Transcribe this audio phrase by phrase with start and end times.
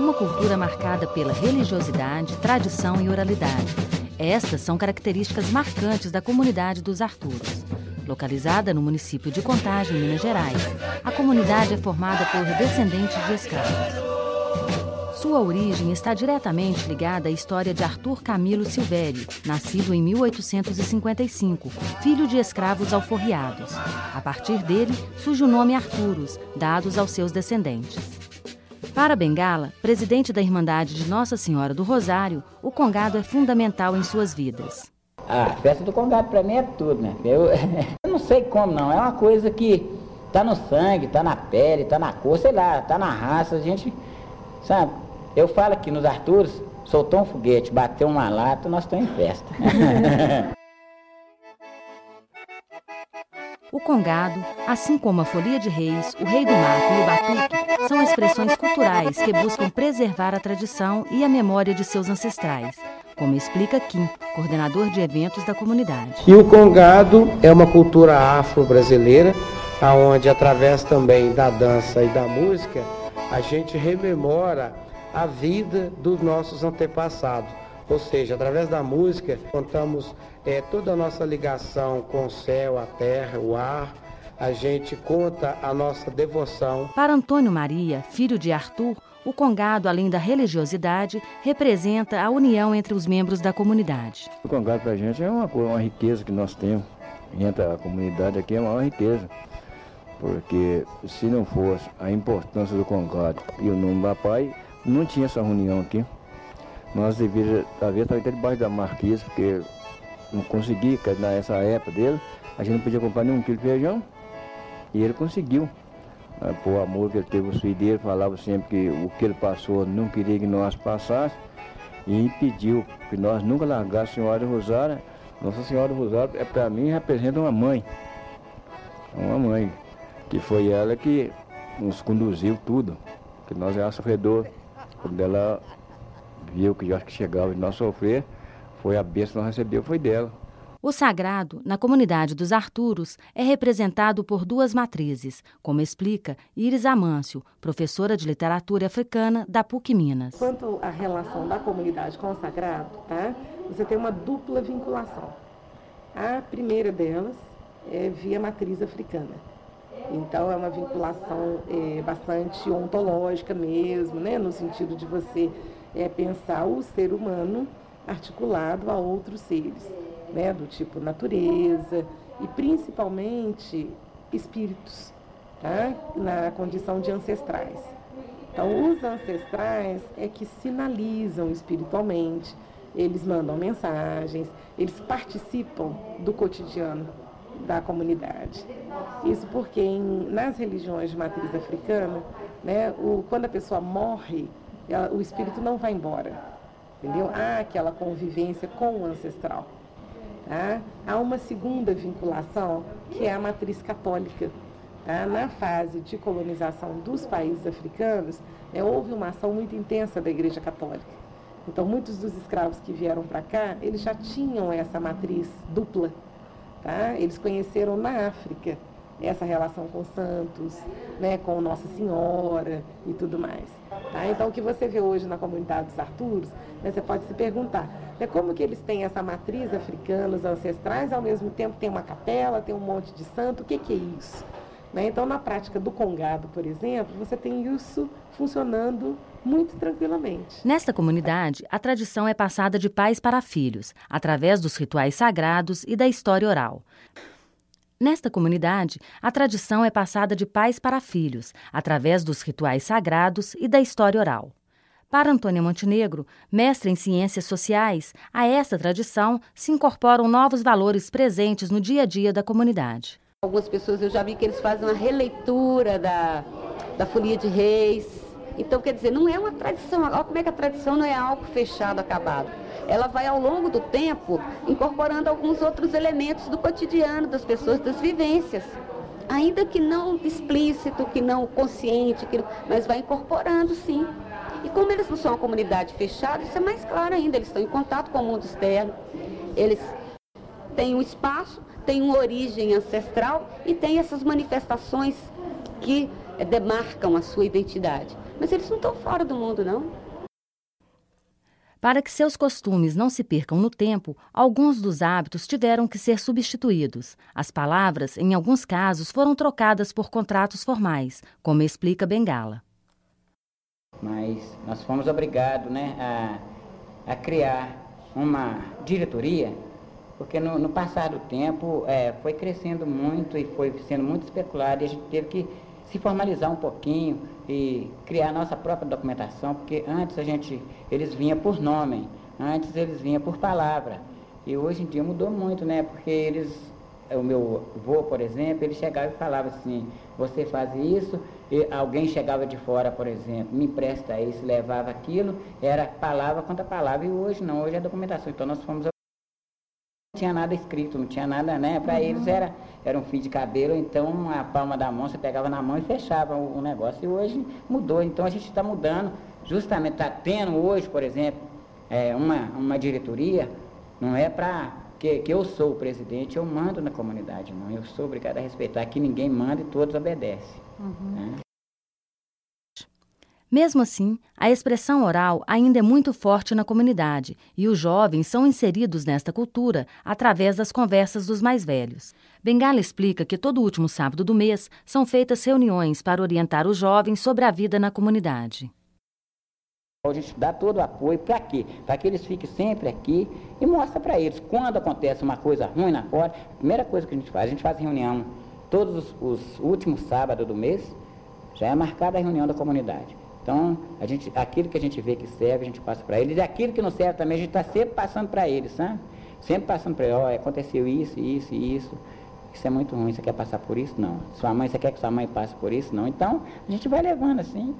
[0.00, 3.76] uma cultura marcada pela religiosidade, tradição e oralidade.
[4.18, 7.64] Estas são características marcantes da comunidade dos Arturos.
[8.06, 10.62] Localizada no município de Contagem, Minas Gerais,
[11.04, 14.10] a comunidade é formada por descendentes de escravos.
[15.20, 21.68] Sua origem está diretamente ligada à história de Arthur Camilo Silvério, nascido em 1855,
[22.02, 23.70] filho de escravos alforriados.
[24.14, 28.29] A partir dele surge o nome Arturos, dados aos seus descendentes.
[28.94, 34.02] Para Bengala, presidente da Irmandade de Nossa Senhora do Rosário, o congado é fundamental em
[34.02, 34.90] suas vidas.
[35.28, 37.14] A festa do congado para mim é tudo, né?
[37.24, 37.46] Eu,
[38.04, 39.88] eu não sei como não, é uma coisa que
[40.32, 43.60] tá no sangue, tá na pele, tá na cor, sei lá, tá na raça, a
[43.60, 43.92] gente,
[44.64, 44.92] sabe?
[45.36, 46.52] Eu falo aqui nos Arturos,
[46.84, 49.46] soltou um foguete, bateu uma lata, nós estamos em festa.
[53.72, 57.88] O congado, assim como a folia de reis, o rei do mato e o batuque,
[57.88, 62.76] são expressões culturais que buscam preservar a tradição e a memória de seus ancestrais,
[63.16, 66.14] como explica Kim, coordenador de eventos da comunidade.
[66.26, 69.32] E o congado é uma cultura afro-brasileira,
[69.80, 72.82] aonde através também da dança e da música,
[73.30, 74.74] a gente rememora
[75.14, 77.59] a vida dos nossos antepassados.
[77.90, 80.14] Ou seja, através da música, contamos
[80.46, 83.92] é, toda a nossa ligação com o céu, a terra, o ar.
[84.38, 86.88] A gente conta a nossa devoção.
[86.94, 92.94] Para Antônio Maria, filho de Arthur, o congado, além da religiosidade, representa a união entre
[92.94, 94.30] os membros da comunidade.
[94.44, 96.84] O congado para a gente é uma, uma riqueza que nós temos.
[97.38, 99.28] Entre a comunidade aqui é uma maior riqueza.
[100.20, 104.54] Porque se não fosse a importância do congado e o nome do pai,
[104.86, 106.04] não tinha essa reunião aqui.
[106.94, 109.60] Nós devíamos haver até debaixo da marquise, porque
[110.32, 112.20] não consegui, nessa época dele,
[112.58, 114.02] a gente não podia comprar nenhum quilo de feijão.
[114.92, 115.68] E ele conseguiu.
[116.40, 119.34] Ah, por amor que ele teve o filho dele, falava sempre que o que ele
[119.34, 121.44] passou não queria que nós passássemos.
[122.06, 125.02] E pediu que nós nunca largássemos a Senhora Rosária.
[125.40, 127.84] Nossa Senhora Rosária, é, para mim, representa uma mãe.
[129.14, 129.72] Uma mãe.
[130.28, 131.30] Que foi ela que
[131.78, 132.96] nos conduziu tudo.
[133.46, 134.46] Que nós éramos sofredor
[135.02, 135.62] quando ela
[136.54, 138.24] viu que já que chegava de nós sofrer,
[138.82, 140.32] foi a bênção que nós recebeu, foi dela.
[140.82, 147.44] O sagrado, na comunidade dos Arturos, é representado por duas matrizes, como explica Iris Amâncio,
[147.60, 150.36] professora de literatura africana da PUC Minas.
[150.36, 153.34] Quanto à relação da comunidade com o sagrado, tá?
[153.68, 155.28] você tem uma dupla vinculação.
[156.16, 157.36] A primeira delas
[157.92, 159.36] é via matriz africana.
[160.10, 164.38] Então é uma vinculação é, bastante ontológica mesmo, né?
[164.38, 165.50] no sentido de você
[165.94, 167.66] é, pensar o ser humano
[168.06, 169.90] articulado a outros seres,
[170.32, 170.52] né?
[170.52, 172.04] do tipo natureza
[172.40, 173.90] e principalmente
[174.32, 175.12] espíritos,
[175.60, 175.92] tá?
[176.16, 177.78] na condição de ancestrais.
[178.52, 182.54] Então os ancestrais é que sinalizam espiritualmente,
[182.94, 187.08] eles mandam mensagens, eles participam do cotidiano
[187.66, 188.64] da comunidade.
[189.24, 192.22] Isso porque em, nas religiões de matriz africana,
[192.64, 194.48] né, o, quando a pessoa morre,
[195.12, 196.32] o espírito não vai embora.
[197.02, 197.30] Entendeu?
[197.34, 199.66] Há aquela convivência com o ancestral.
[200.48, 200.80] Tá?
[201.06, 204.50] Há uma segunda vinculação, que é a matriz católica.
[205.06, 205.26] Tá?
[205.26, 208.38] Na fase de colonização dos países africanos,
[208.72, 211.20] né, houve uma ação muito intensa da Igreja Católica.
[211.68, 216.10] Então, muitos dos escravos que vieram para cá, eles já tinham essa matriz dupla
[216.82, 217.14] Tá?
[217.18, 218.78] Eles conheceram na África
[219.22, 220.78] essa relação com santos,
[221.18, 223.64] né, com Nossa Senhora e tudo mais.
[224.12, 224.26] Tá?
[224.26, 226.48] Então, o que você vê hoje na comunidade dos Arturos,
[226.82, 227.88] né, você pode se perguntar,
[228.18, 232.02] né, como que eles têm essa matriz africana, os ancestrais, ao mesmo tempo tem uma
[232.02, 234.44] capela, tem um monte de santo, o que, que é isso?
[234.92, 235.06] Né?
[235.06, 240.66] Então, na prática do Congado, por exemplo, você tem isso funcionando muito tranquilamente.
[240.66, 245.94] Nesta comunidade, a tradição é passada de pais para filhos, através dos rituais sagrados e
[245.96, 246.82] da história oral.
[248.02, 253.68] Nesta comunidade, a tradição é passada de pais para filhos, através dos rituais sagrados e
[253.68, 254.52] da história oral.
[255.10, 261.68] Para Antônia Montenegro, mestre em ciências sociais, a esta tradição se incorporam novos valores presentes
[261.68, 263.20] no dia a dia da comunidade.
[263.42, 266.42] Algumas pessoas eu já vi que eles fazem uma releitura da,
[266.96, 268.06] da Folia de Reis,
[268.60, 270.02] então, quer dizer, não é uma tradição.
[270.02, 272.48] Olha como é que a tradição não é algo fechado, acabado.
[272.86, 277.96] Ela vai, ao longo do tempo, incorporando alguns outros elementos do cotidiano das pessoas, das
[277.96, 278.62] vivências.
[279.30, 282.44] Ainda que não explícito, que não consciente, que...
[282.68, 284.06] mas vai incorporando, sim.
[284.62, 287.38] E como eles não são uma comunidade fechada, isso é mais claro ainda.
[287.38, 288.92] Eles estão em contato com o mundo externo.
[289.56, 289.80] Eles
[290.76, 295.14] têm um espaço, têm uma origem ancestral e têm essas manifestações
[295.80, 296.10] que
[296.44, 298.14] demarcam a sua identidade.
[298.40, 299.92] Mas eles não estão fora do mundo, não.
[301.78, 306.18] Para que seus costumes não se percam no tempo, alguns dos hábitos tiveram que ser
[306.18, 307.16] substituídos.
[307.34, 312.62] As palavras, em alguns casos, foram trocadas por contratos formais, como explica Bengala.
[314.02, 315.96] Mas nós fomos obrigados né,
[317.06, 317.76] a, a criar
[318.14, 319.54] uma diretoria,
[320.16, 324.82] porque no, no passar do tempo é, foi crescendo muito e foi sendo muito especulado
[324.82, 325.48] e a gente teve que
[325.90, 331.38] se formalizar um pouquinho e criar nossa própria documentação, porque antes a gente, eles vinham
[331.38, 332.08] por nome,
[332.38, 334.00] antes eles vinham por palavra.
[334.46, 335.82] E hoje em dia mudou muito, né?
[335.82, 336.56] Porque eles,
[337.10, 341.20] o meu avô, por exemplo, ele chegava e falava assim, você faz isso,
[341.50, 346.64] e alguém chegava de fora, por exemplo, me empresta isso, levava aquilo, era palavra contra
[346.64, 348.30] palavra, e hoje não, hoje é documentação.
[348.30, 348.86] Então nós fomos
[350.20, 351.80] tinha nada escrito, não tinha nada, né?
[351.80, 352.00] Para uhum.
[352.00, 355.62] eles era, era um fio de cabelo, então a palma da mão você pegava na
[355.62, 357.02] mão e fechava o, o negócio.
[357.02, 359.12] E hoje mudou, então a gente está mudando,
[359.44, 361.40] justamente está tendo hoje, por exemplo,
[361.88, 363.50] é, uma, uma diretoria,
[363.98, 367.70] não é para que, que eu sou o presidente, eu mando na comunidade, não.
[367.74, 370.60] Eu sou obrigado a respeitar que ninguém manda e todos obedecem.
[370.78, 371.10] Uhum.
[371.12, 371.34] Né?
[373.50, 378.46] Mesmo assim, a expressão oral ainda é muito forte na comunidade e os jovens são
[378.46, 382.14] inseridos nesta cultura através das conversas dos mais velhos.
[382.44, 387.18] Bengala explica que todo último sábado do mês são feitas reuniões para orientar os jovens
[387.18, 388.70] sobre a vida na comunidade.
[390.06, 391.66] A gente dá todo o apoio para quê?
[391.84, 393.28] Para que eles fiquem sempre aqui
[393.60, 397.14] e mostra para eles quando acontece uma coisa ruim na porta, a primeira coisa que
[397.16, 398.24] a gente faz, a gente faz reunião
[398.70, 400.96] todos os, os últimos sábados do mês,
[401.56, 403.19] já é marcada a reunião da comunidade.
[403.42, 406.36] Então, a gente, aquilo que a gente vê que serve, a gente passa para eles.
[406.36, 408.98] E aquilo que não serve também, a gente está sempre passando para eles, sabe?
[409.40, 411.98] Sempre passando para eles, ó, aconteceu isso, isso isso.
[412.52, 413.94] Isso é muito ruim, você quer passar por isso?
[413.98, 414.20] Não.
[414.34, 415.94] Sua mãe, você quer que sua mãe passe por isso?
[415.94, 416.06] Não.
[416.06, 417.74] Então, a gente vai levando assim.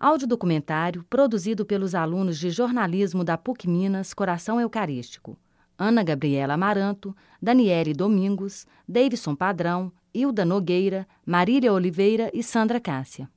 [0.00, 5.36] Audiodocumentário produzido pelos alunos de jornalismo da PUC Minas Coração Eucarístico.
[5.76, 13.30] Ana Gabriela Amaranto, Daniele Domingos, Davidson Padrão, Hilda Nogueira, Marília Oliveira e Sandra Cássia.